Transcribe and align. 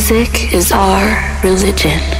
Music 0.00 0.54
is 0.54 0.72
our 0.72 1.42
religion. 1.44 2.19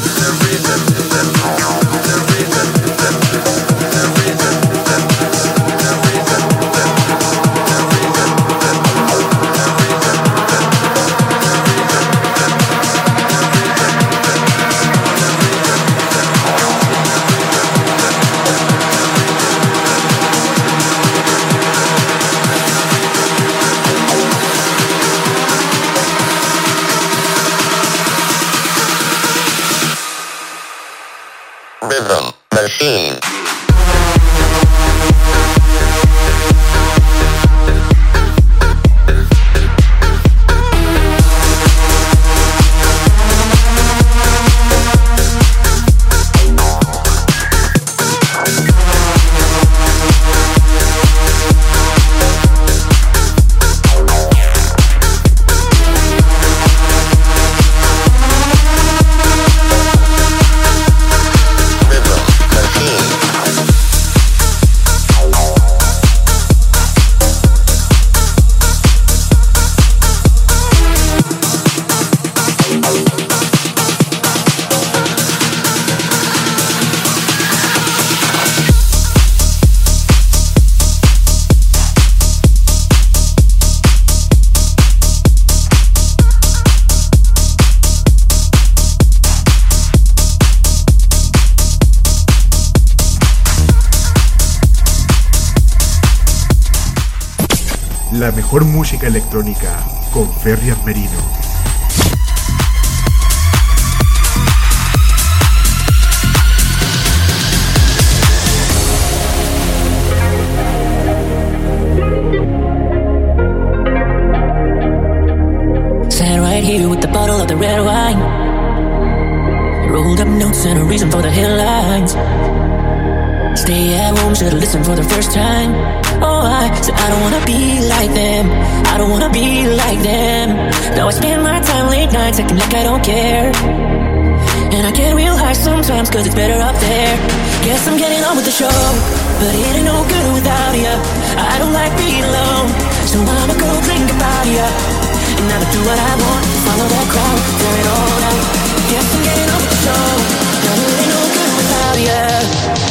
the 0.51 0.67
rhythm, 2.27 2.67
the 2.83 3.01
rhythm, 3.07 3.77
the 3.79 4.01
rhythm. 4.19 4.61
mejor 4.91 5.10
música 99.01 99.07
electrónica 99.07 99.83
con 100.11 100.31
Ferrias 100.31 100.77
Merino. 100.85 101.09
right 116.39 116.63
here 116.63 116.89
with 116.89 117.01
the 117.01 117.07
bottle 117.07 117.39
of 117.41 117.47
the 117.47 117.55
red 117.55 117.79
wine. 117.79 118.19
Rolled 119.89 120.19
up 120.19 120.27
notes 120.27 120.65
and 120.65 120.79
a 120.79 120.83
reason 120.83 121.09
for 121.09 121.21
the 121.21 121.29
headlines. 121.29 122.11
Stay 123.59 123.93
at 123.95 124.17
home, 124.17 124.35
should've 124.35 124.59
listened 124.59 124.85
for 124.85 124.95
the 124.95 125.03
first 125.03 125.31
time. 125.31 126.00
Oh, 126.21 126.45
I 126.45 126.69
said 126.85 126.93
I 126.93 127.09
don't 127.09 127.21
wanna 127.25 127.43
be 127.45 127.81
like 127.89 128.13
them. 128.13 128.45
I 128.93 128.97
don't 128.97 129.09
wanna 129.09 129.29
be 129.33 129.65
like 129.65 130.01
them. 130.05 130.53
Now 130.95 131.07
I 131.07 131.11
spend 131.11 131.41
my 131.41 131.59
time 131.61 131.89
late 131.89 132.11
nights 132.13 132.39
acting 132.39 132.57
like 132.57 132.73
I 132.73 132.83
don't 132.83 133.03
care. 133.03 133.49
And 134.71 134.85
I 134.85 134.91
get 134.91 135.15
real 135.15 135.35
high 135.35 135.57
sometimes 135.57 136.09
cause 136.09 136.25
it's 136.25 136.35
better 136.35 136.61
up 136.61 136.77
there. 136.77 137.15
Guess 137.65 137.87
I'm 137.87 137.97
getting 137.97 138.23
on 138.23 138.37
with 138.37 138.45
the 138.45 138.53
show, 138.53 138.77
but 139.41 139.49
it 139.49 139.73
ain't 139.81 139.85
no 139.85 139.97
good 140.05 140.27
without 140.37 140.73
you. 140.77 140.93
I 141.41 141.57
don't 141.57 141.73
like 141.73 141.93
being 141.97 142.23
alone, 142.23 142.69
so 143.09 143.17
I'ma 143.19 143.55
go 143.57 143.69
drink 143.81 144.07
about 144.13 144.45
you. 144.45 144.67
And 145.41 145.47
I'ma 145.49 145.67
do 145.73 145.81
what 145.89 145.97
I 145.97 146.13
want, 146.21 146.43
follow 146.69 146.85
that 146.85 147.07
crowd, 147.09 147.39
tear 147.59 147.75
it 147.81 147.87
all 147.97 148.21
out. 148.29 148.45
Guess 148.93 149.07
I'm 149.09 149.23
getting 149.25 149.49
on 149.49 149.59
with 149.59 149.73
the 149.73 149.79
show, 149.89 150.05
but 150.61 150.75
it 150.85 150.89
ain't 151.01 151.09
no 151.09 151.21
good 151.33 151.51
without 151.57 151.97
you. 152.05 152.90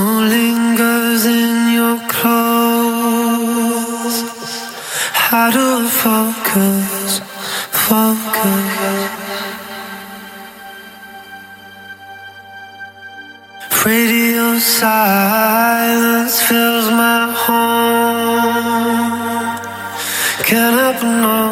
focus, 5.53 7.19
focus. 7.71 9.09
Radio 13.85 14.59
silence 14.59 16.41
fills 16.41 16.89
my 16.91 17.31
home. 17.43 18.51
Can't 20.45 20.75
help 20.79 21.03
no. 21.03 21.50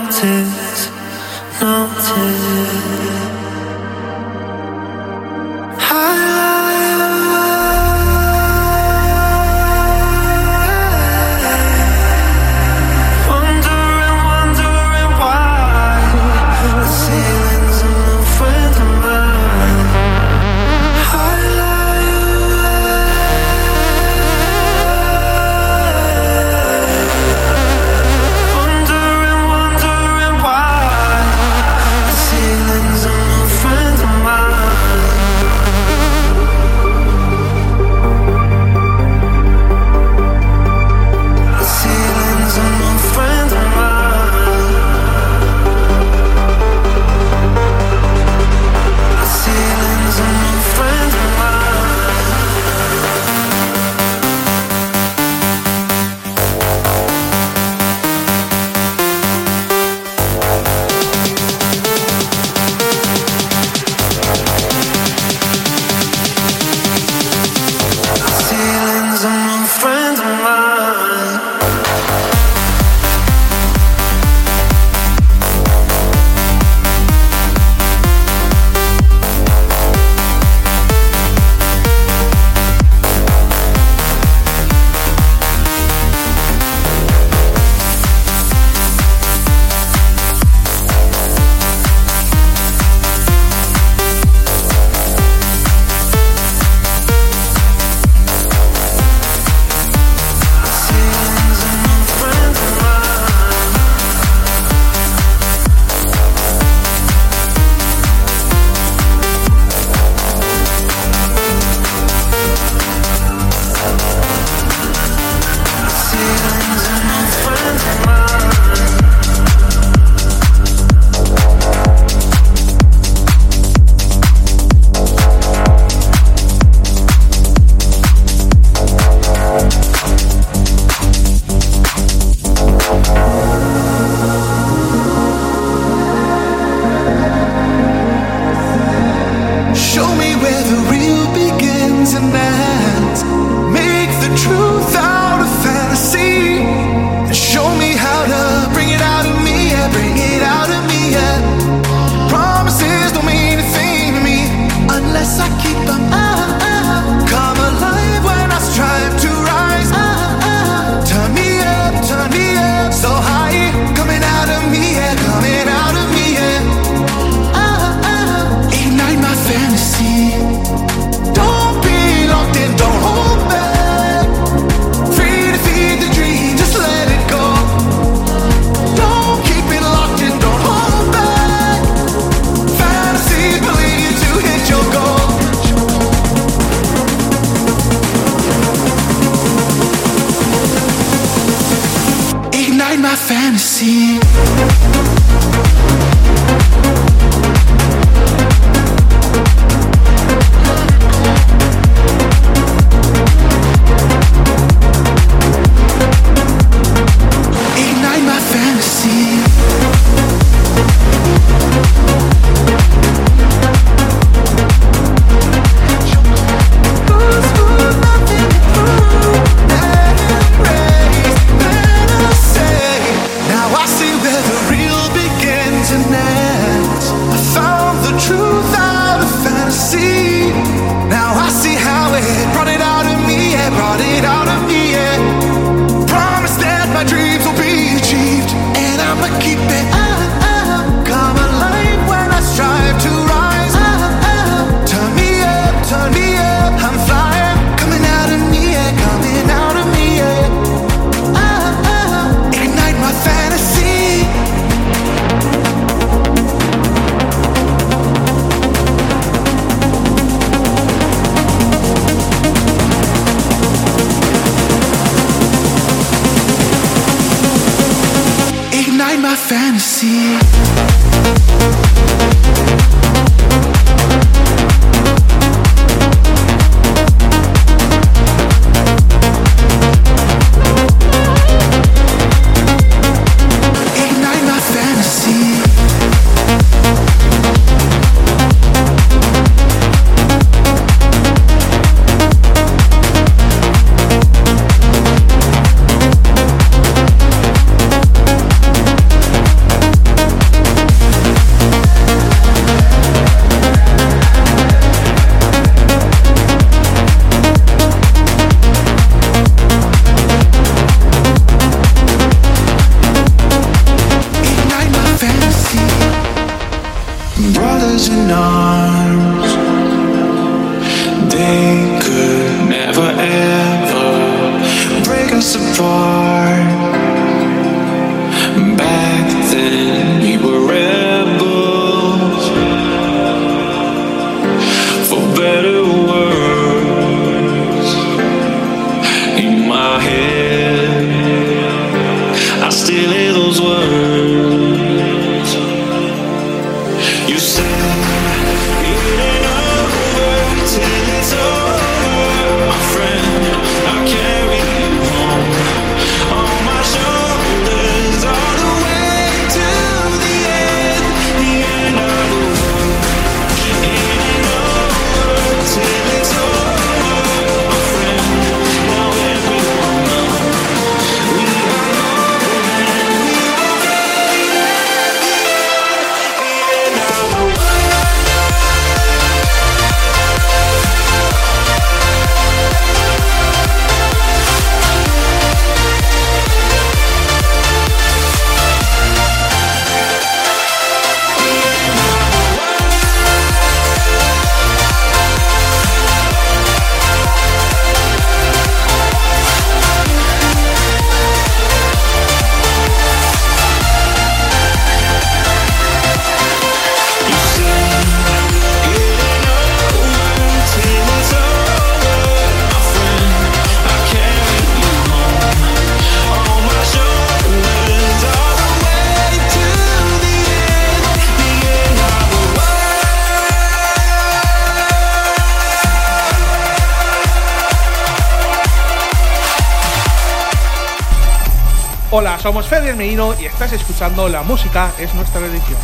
Somos 432.41 432.67
Fede 432.67 432.93
Merino 432.93 433.34
y 433.38 433.45
estás 433.45 433.73
escuchando 433.73 434.30
La 434.30 434.43
música 434.43 434.93
es 434.97 435.13
nuestra 435.13 435.41
religión. 435.41 435.78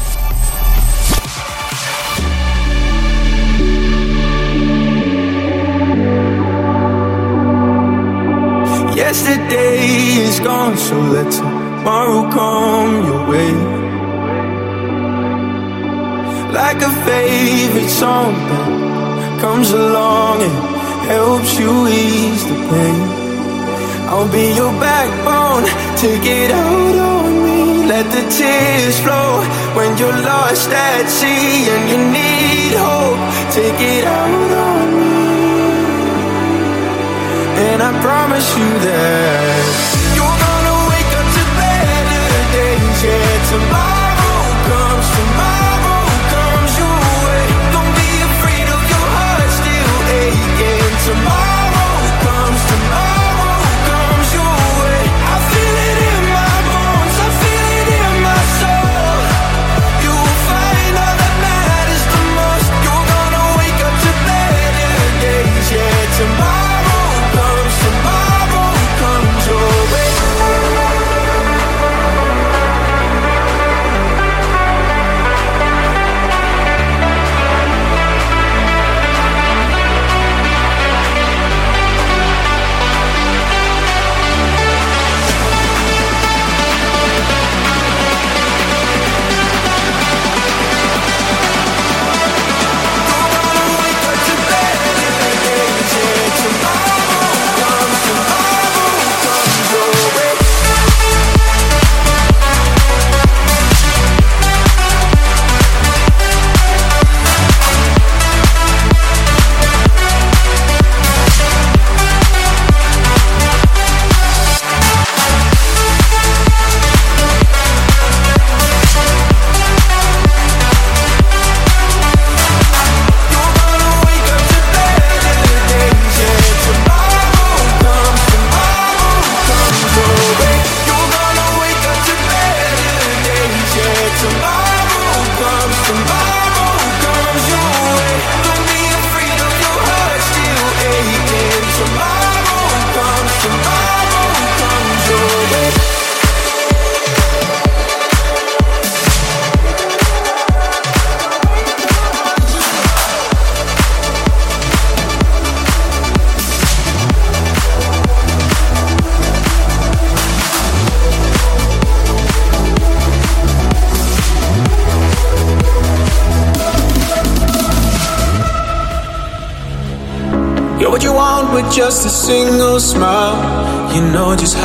Yesterday 8.96 10.28
is 10.28 10.40
gone, 10.40 10.78
so 10.78 10.96
let 10.96 11.30
tomorrow 11.30 12.30
come 12.32 13.06
your 13.06 13.30
way. 13.30 13.52
Like 16.54 16.82
a 16.82 16.92
favorite 17.04 17.90
song 17.90 18.34
that 18.48 19.42
comes 19.42 19.72
along 19.72 20.42
and 20.42 21.08
helps 21.10 21.60
you 21.60 21.88
ease 21.88 22.46
the 22.46 22.56
pain. 22.70 23.25
I'll 24.16 24.32
be 24.32 24.48
your 24.56 24.72
backbone. 24.80 25.66
Take 25.98 26.24
it 26.24 26.50
out 26.50 26.96
on 27.12 27.44
me. 27.44 27.86
Let 27.86 28.06
the 28.16 28.24
tears 28.32 28.98
flow 29.04 29.44
when 29.76 29.92
you're 29.98 30.20
lost 30.32 30.70
at 30.70 31.06
sea 31.10 31.68
and 31.74 31.84
you 31.92 32.00
need 32.16 32.72
hope. 32.80 33.22
Take 33.52 33.82
it 33.96 34.06
out 34.08 34.52
on 34.72 34.88
me. 35.00 35.18
And 37.68 37.80
I 37.84 37.92
promise 38.08 38.48
you 38.58 38.70
that 38.88 39.66
you're 40.16 40.40
gonna 40.48 40.76
wake 40.92 41.12
up 41.20 41.28
to 41.36 41.44
better 41.60 42.26
days. 42.56 43.00
Yeah, 43.04 43.36
tomorrow 43.52 44.40
comes 44.72 45.08
tomorrow. 45.18 45.56
tomorrow 51.06 51.45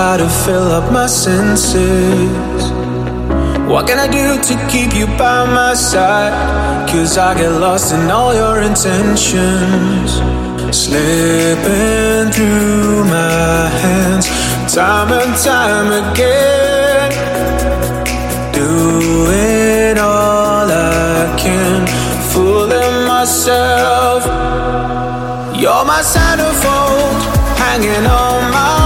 how 0.00 0.16
to 0.16 0.28
fill 0.44 0.68
up 0.78 0.90
my 0.90 1.06
senses. 1.06 2.62
What 3.70 3.82
can 3.88 3.98
I 4.06 4.08
do 4.20 4.26
to 4.48 4.54
keep 4.72 4.90
you 4.98 5.06
by 5.22 5.38
my 5.60 5.74
side? 5.74 6.32
Cause 6.90 7.18
I 7.18 7.34
get 7.40 7.52
lost 7.66 7.92
in 7.92 8.10
all 8.10 8.32
your 8.42 8.56
intentions. 8.70 10.10
Slipping 10.84 12.26
through 12.34 13.04
my 13.18 13.60
hands, 13.84 14.26
time 14.78 15.10
and 15.20 15.32
time 15.52 15.88
again. 16.02 17.10
Doing 18.60 19.96
all 19.98 20.66
I 20.66 21.36
can, 21.42 21.80
fooling 22.32 22.96
myself. 23.12 24.20
You're 25.62 25.84
my 25.92 26.02
centerfold, 26.14 27.16
hanging 27.62 28.06
on 28.22 28.40
my 28.56 28.79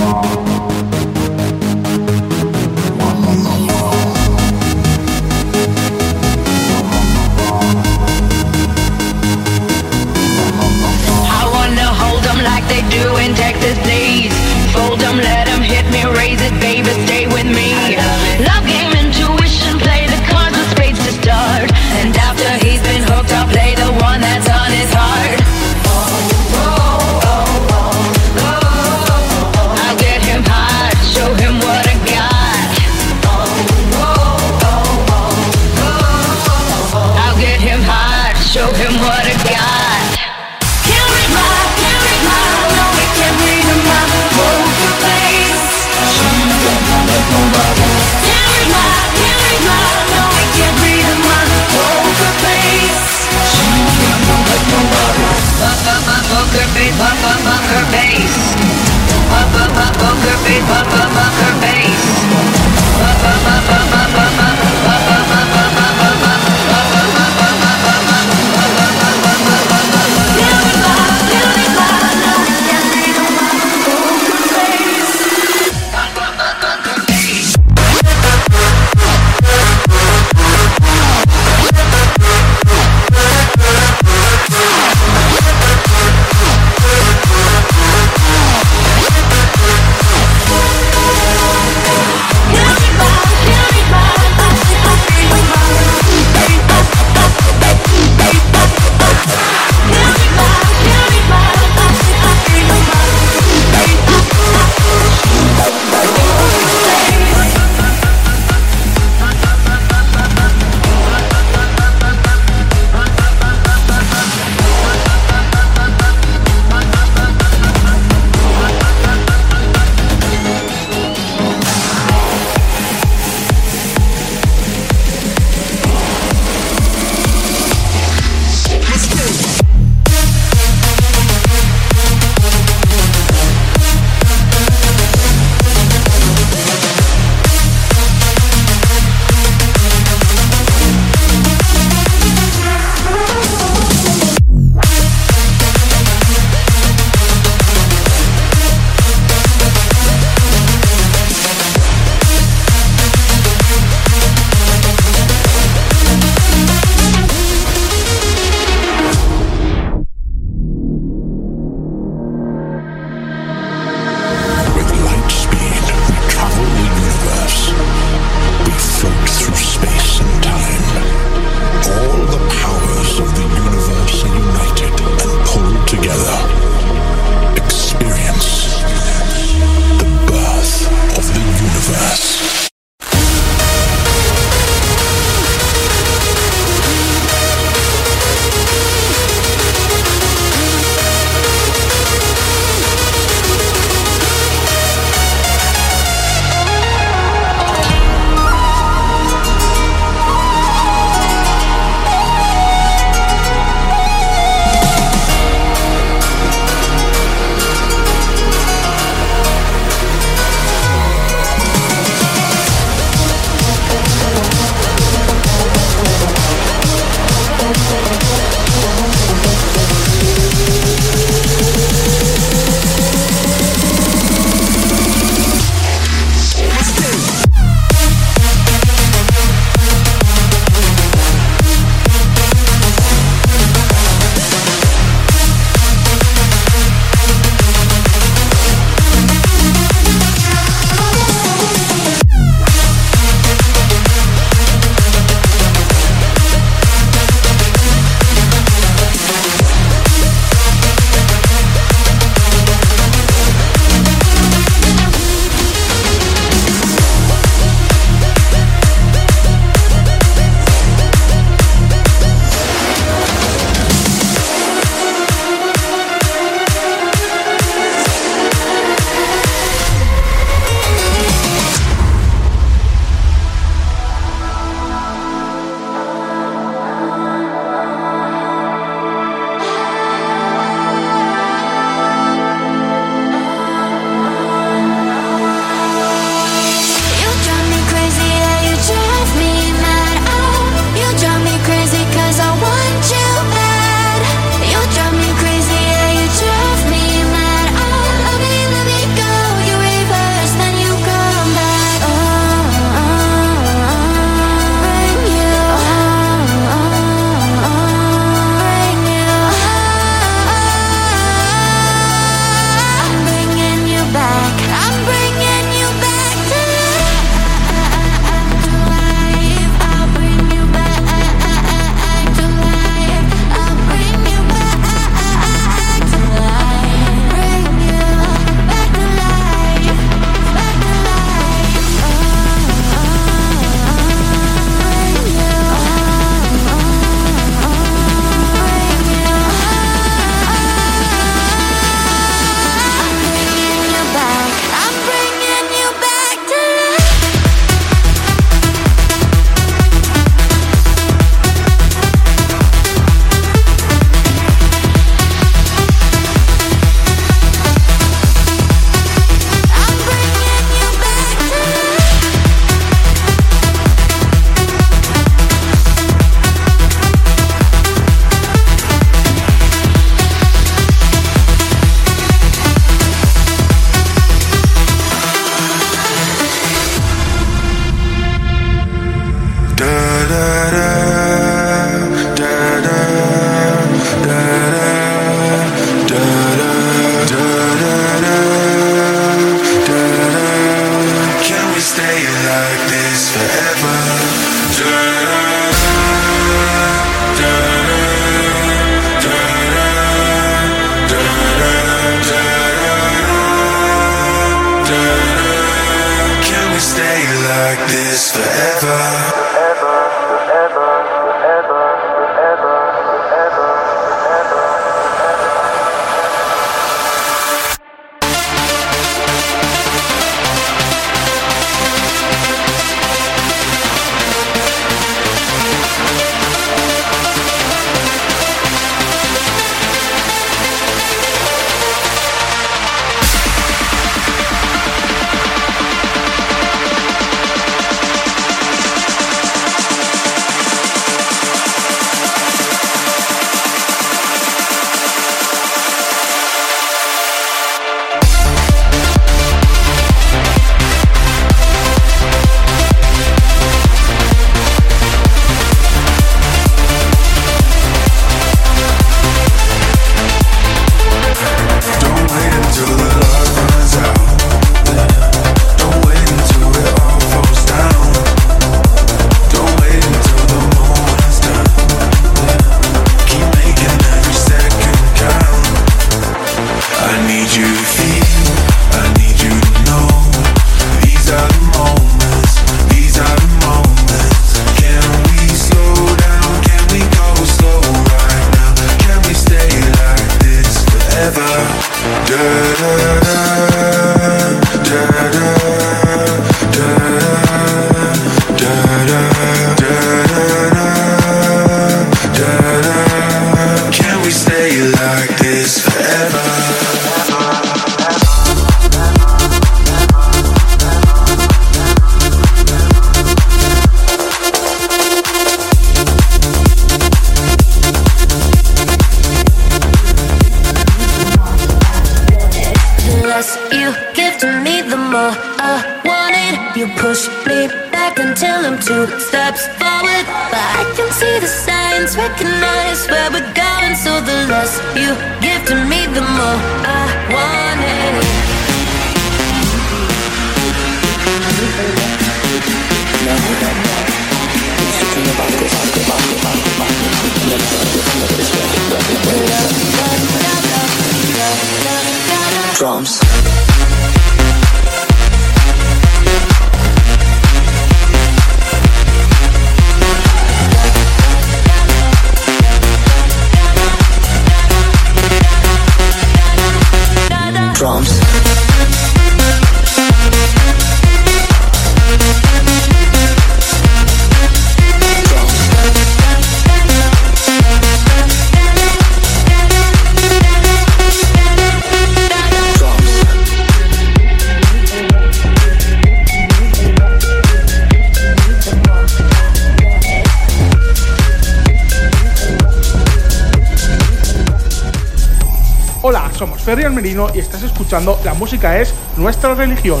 música 598.40 598.80
es 598.80 598.94
nuestra 599.18 599.54
religión. 599.54 600.00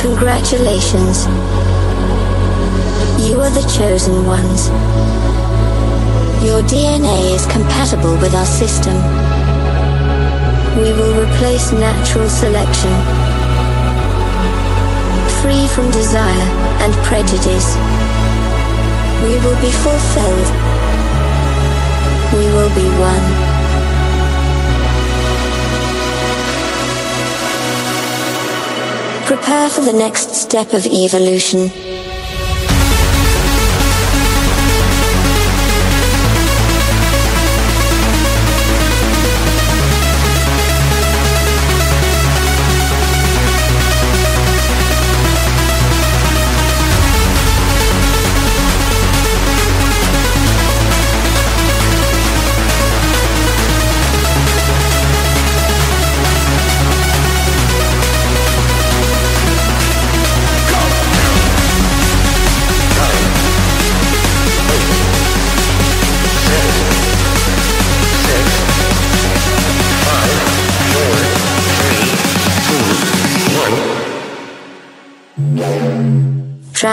Congratulations. 0.00 1.26
You 3.28 3.40
are 3.42 3.50
the 3.50 3.60
chosen 3.76 4.24
ones. 4.24 5.13
Your 6.44 6.60
DNA 6.64 7.34
is 7.34 7.46
compatible 7.46 8.18
with 8.18 8.34
our 8.34 8.44
system. 8.44 8.94
We 10.76 10.92
will 10.92 11.24
replace 11.24 11.72
natural 11.72 12.28
selection. 12.28 12.92
Free 15.40 15.66
from 15.68 15.90
desire 15.90 16.48
and 16.84 16.92
prejudice. 17.08 17.74
We 19.24 19.40
will 19.40 19.58
be 19.62 19.72
fulfilled. 19.72 20.50
We 22.36 22.44
will 22.52 22.72
be 22.74 22.88
one. 23.00 23.26
Prepare 29.24 29.70
for 29.70 29.80
the 29.80 29.94
next 29.94 30.34
step 30.34 30.74
of 30.74 30.84
evolution. 30.84 31.83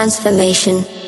Transformation. 0.01 1.00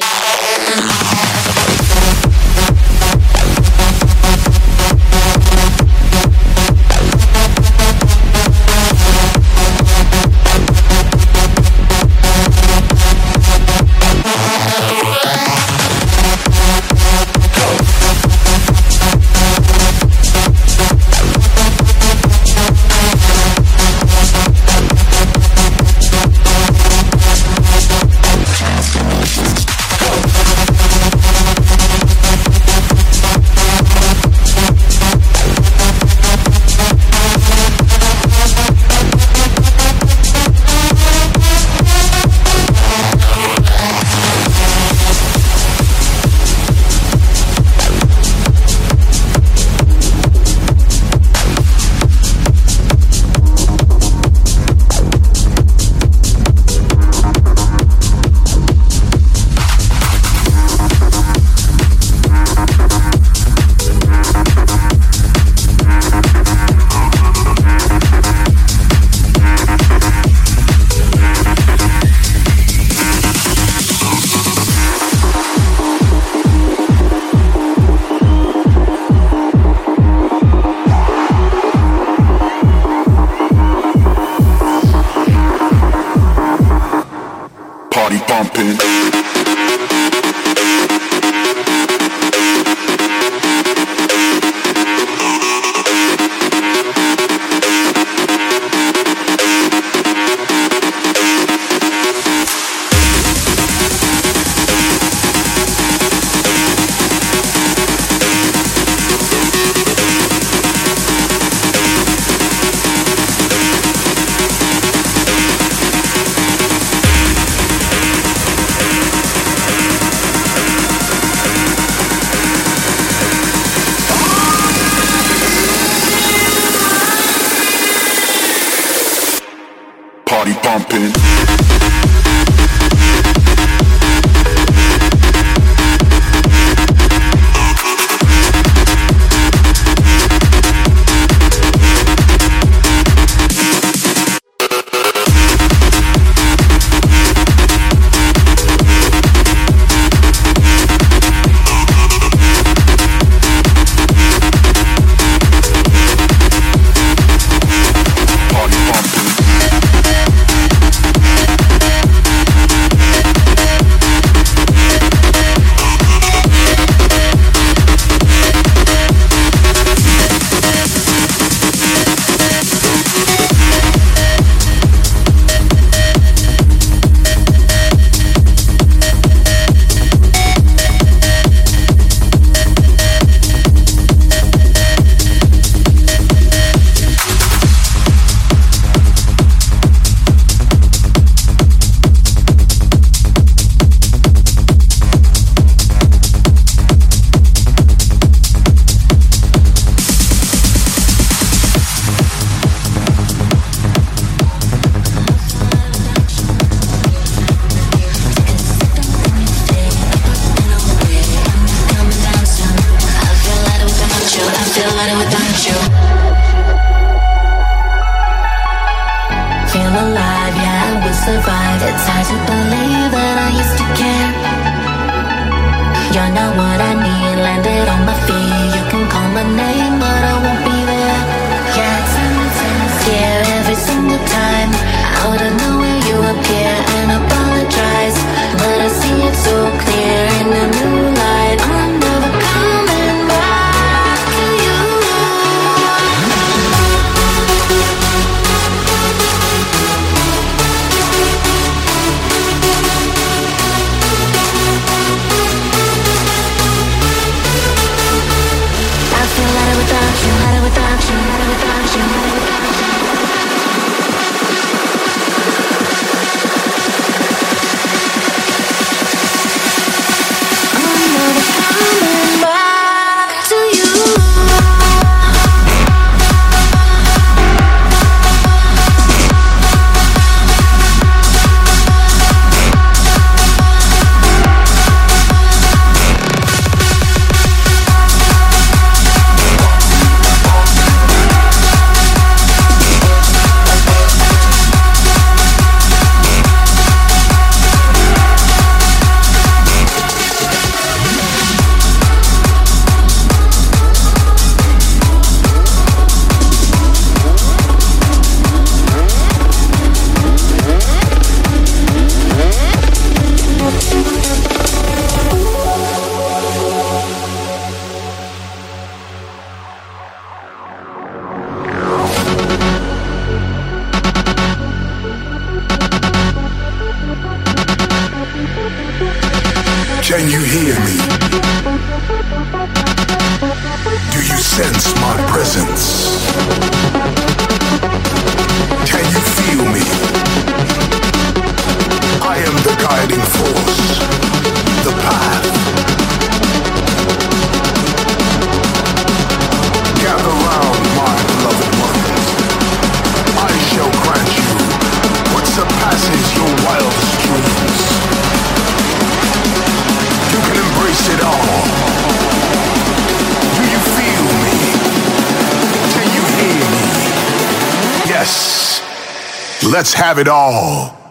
Let's 369.73 369.95
have 369.95 370.19
it 370.19 370.27
all. 370.27 371.02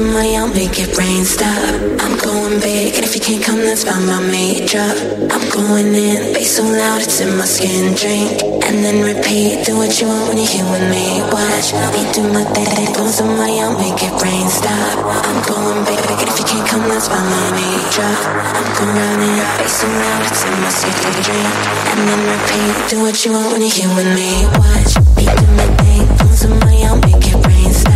Money, 0.00 0.36
I'll 0.36 0.48
make 0.48 0.78
it 0.78 0.96
rain. 0.98 1.24
Stop. 1.24 1.70
I'm 2.02 2.16
going 2.18 2.58
big, 2.58 2.94
and 2.96 3.04
if 3.04 3.14
you 3.14 3.20
can't 3.20 3.44
come, 3.44 3.60
that's 3.62 3.84
fine 3.84 4.06
by 4.06 4.18
me. 4.26 4.66
Drop. 4.66 4.96
I'm 5.30 5.44
going 5.54 5.94
in, 5.94 6.34
bass 6.34 6.56
so 6.56 6.64
loud, 6.64 7.02
it's 7.02 7.20
in 7.20 7.36
my 7.38 7.44
skin. 7.44 7.94
Drink, 7.94 8.42
and 8.66 8.82
then 8.82 9.04
repeat. 9.04 9.66
Do 9.66 9.76
what 9.76 9.94
you 10.00 10.08
want 10.08 10.28
when 10.28 10.38
you're 10.38 10.50
here 10.50 10.66
with 10.66 10.86
me. 10.90 11.22
Watch 11.30 11.70
me 11.94 12.02
do 12.10 12.26
my 12.32 12.42
thing, 12.54 12.64
I'll 13.62 13.78
make 13.78 14.02
it 14.02 14.14
rain. 14.18 14.46
Stop. 14.48 14.98
I'm 15.04 15.40
going 15.46 15.84
big, 15.86 16.00
and 16.00 16.28
if 16.28 16.38
you 16.38 16.46
can't 16.46 16.66
come, 16.66 16.84
that's 16.90 17.06
fine 17.06 17.22
by 17.22 17.44
me. 17.54 17.68
Drop. 17.94 18.22
I'm 18.50 18.68
going 18.74 19.20
in, 19.20 19.42
bass 19.62 19.78
so 19.78 19.86
loud, 19.86 20.22
it's 20.26 20.42
in 20.42 20.54
my 20.58 20.70
skin. 20.74 21.12
Drink, 21.22 21.54
and 21.94 22.00
then 22.08 22.20
repeat. 22.34 22.74
Do 22.90 22.96
what 23.02 23.16
you 23.24 23.30
want 23.32 23.52
when 23.52 23.60
you're 23.62 23.70
here 23.70 23.92
with 23.94 24.10
me. 24.10 24.42
Watch 24.58 24.98
me 25.14 25.24
do 25.28 25.46
my 25.54 25.66
thing, 25.78 26.04
I'll 26.84 27.00
make 27.00 27.26
it 27.26 27.46
rain. 27.46 27.72
Stop. 27.72 27.93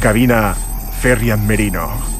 Cabina, 0.00 0.54
Ferrian 0.54 1.46
Merino. 1.46 2.19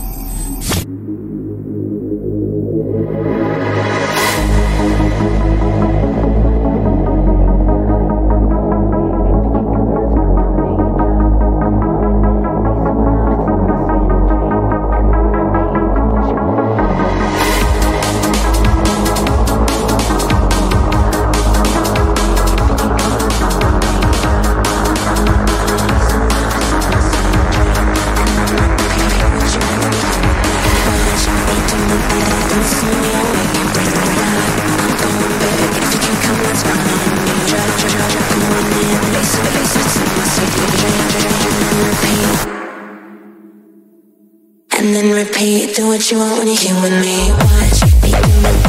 Do 45.80 45.86
what 45.86 46.10
you 46.10 46.18
want 46.18 46.36
when 46.38 46.46
you're 46.46 46.56
here 46.56 46.74
with 46.82 46.92
me. 47.00 47.30
Watch 47.32 48.02
me 48.02 48.10
do 48.10 48.42
my 48.42 48.59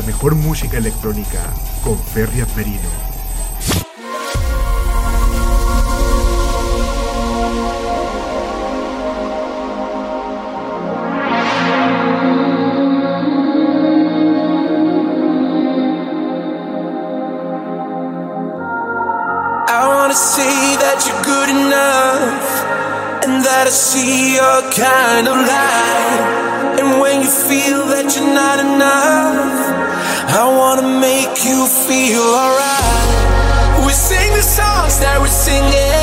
La 0.00 0.06
mejor 0.06 0.34
música 0.34 0.78
electrónica 0.78 1.40
con 1.82 1.98
Ferri 1.98 2.42
Merino. 2.56 2.88
I 19.68 19.86
wanna 19.86 20.14
say 20.14 20.76
that 20.78 21.04
you're 21.06 21.22
good 21.24 21.50
enough, 21.50 23.24
and 23.26 23.44
that 23.44 23.66
I 23.66 23.70
see 23.70 24.36
your 24.36 24.62
kind 24.72 25.28
of 25.28 25.36
light. 25.36 26.80
And 26.80 26.98
when 27.02 27.20
you 27.20 27.28
feel 27.28 27.84
that 27.88 28.16
you're 28.16 28.32
not 28.32 28.60
enough, 28.60 28.80
I 28.80 28.88
wanna 28.88 29.50
make 29.50 29.59
you 31.50 31.66
feel 31.66 32.22
alright. 32.22 33.84
We 33.84 33.92
sing 33.92 34.32
the 34.32 34.42
songs 34.42 35.00
that 35.00 35.18
we're 35.20 35.26
singing 35.26 35.99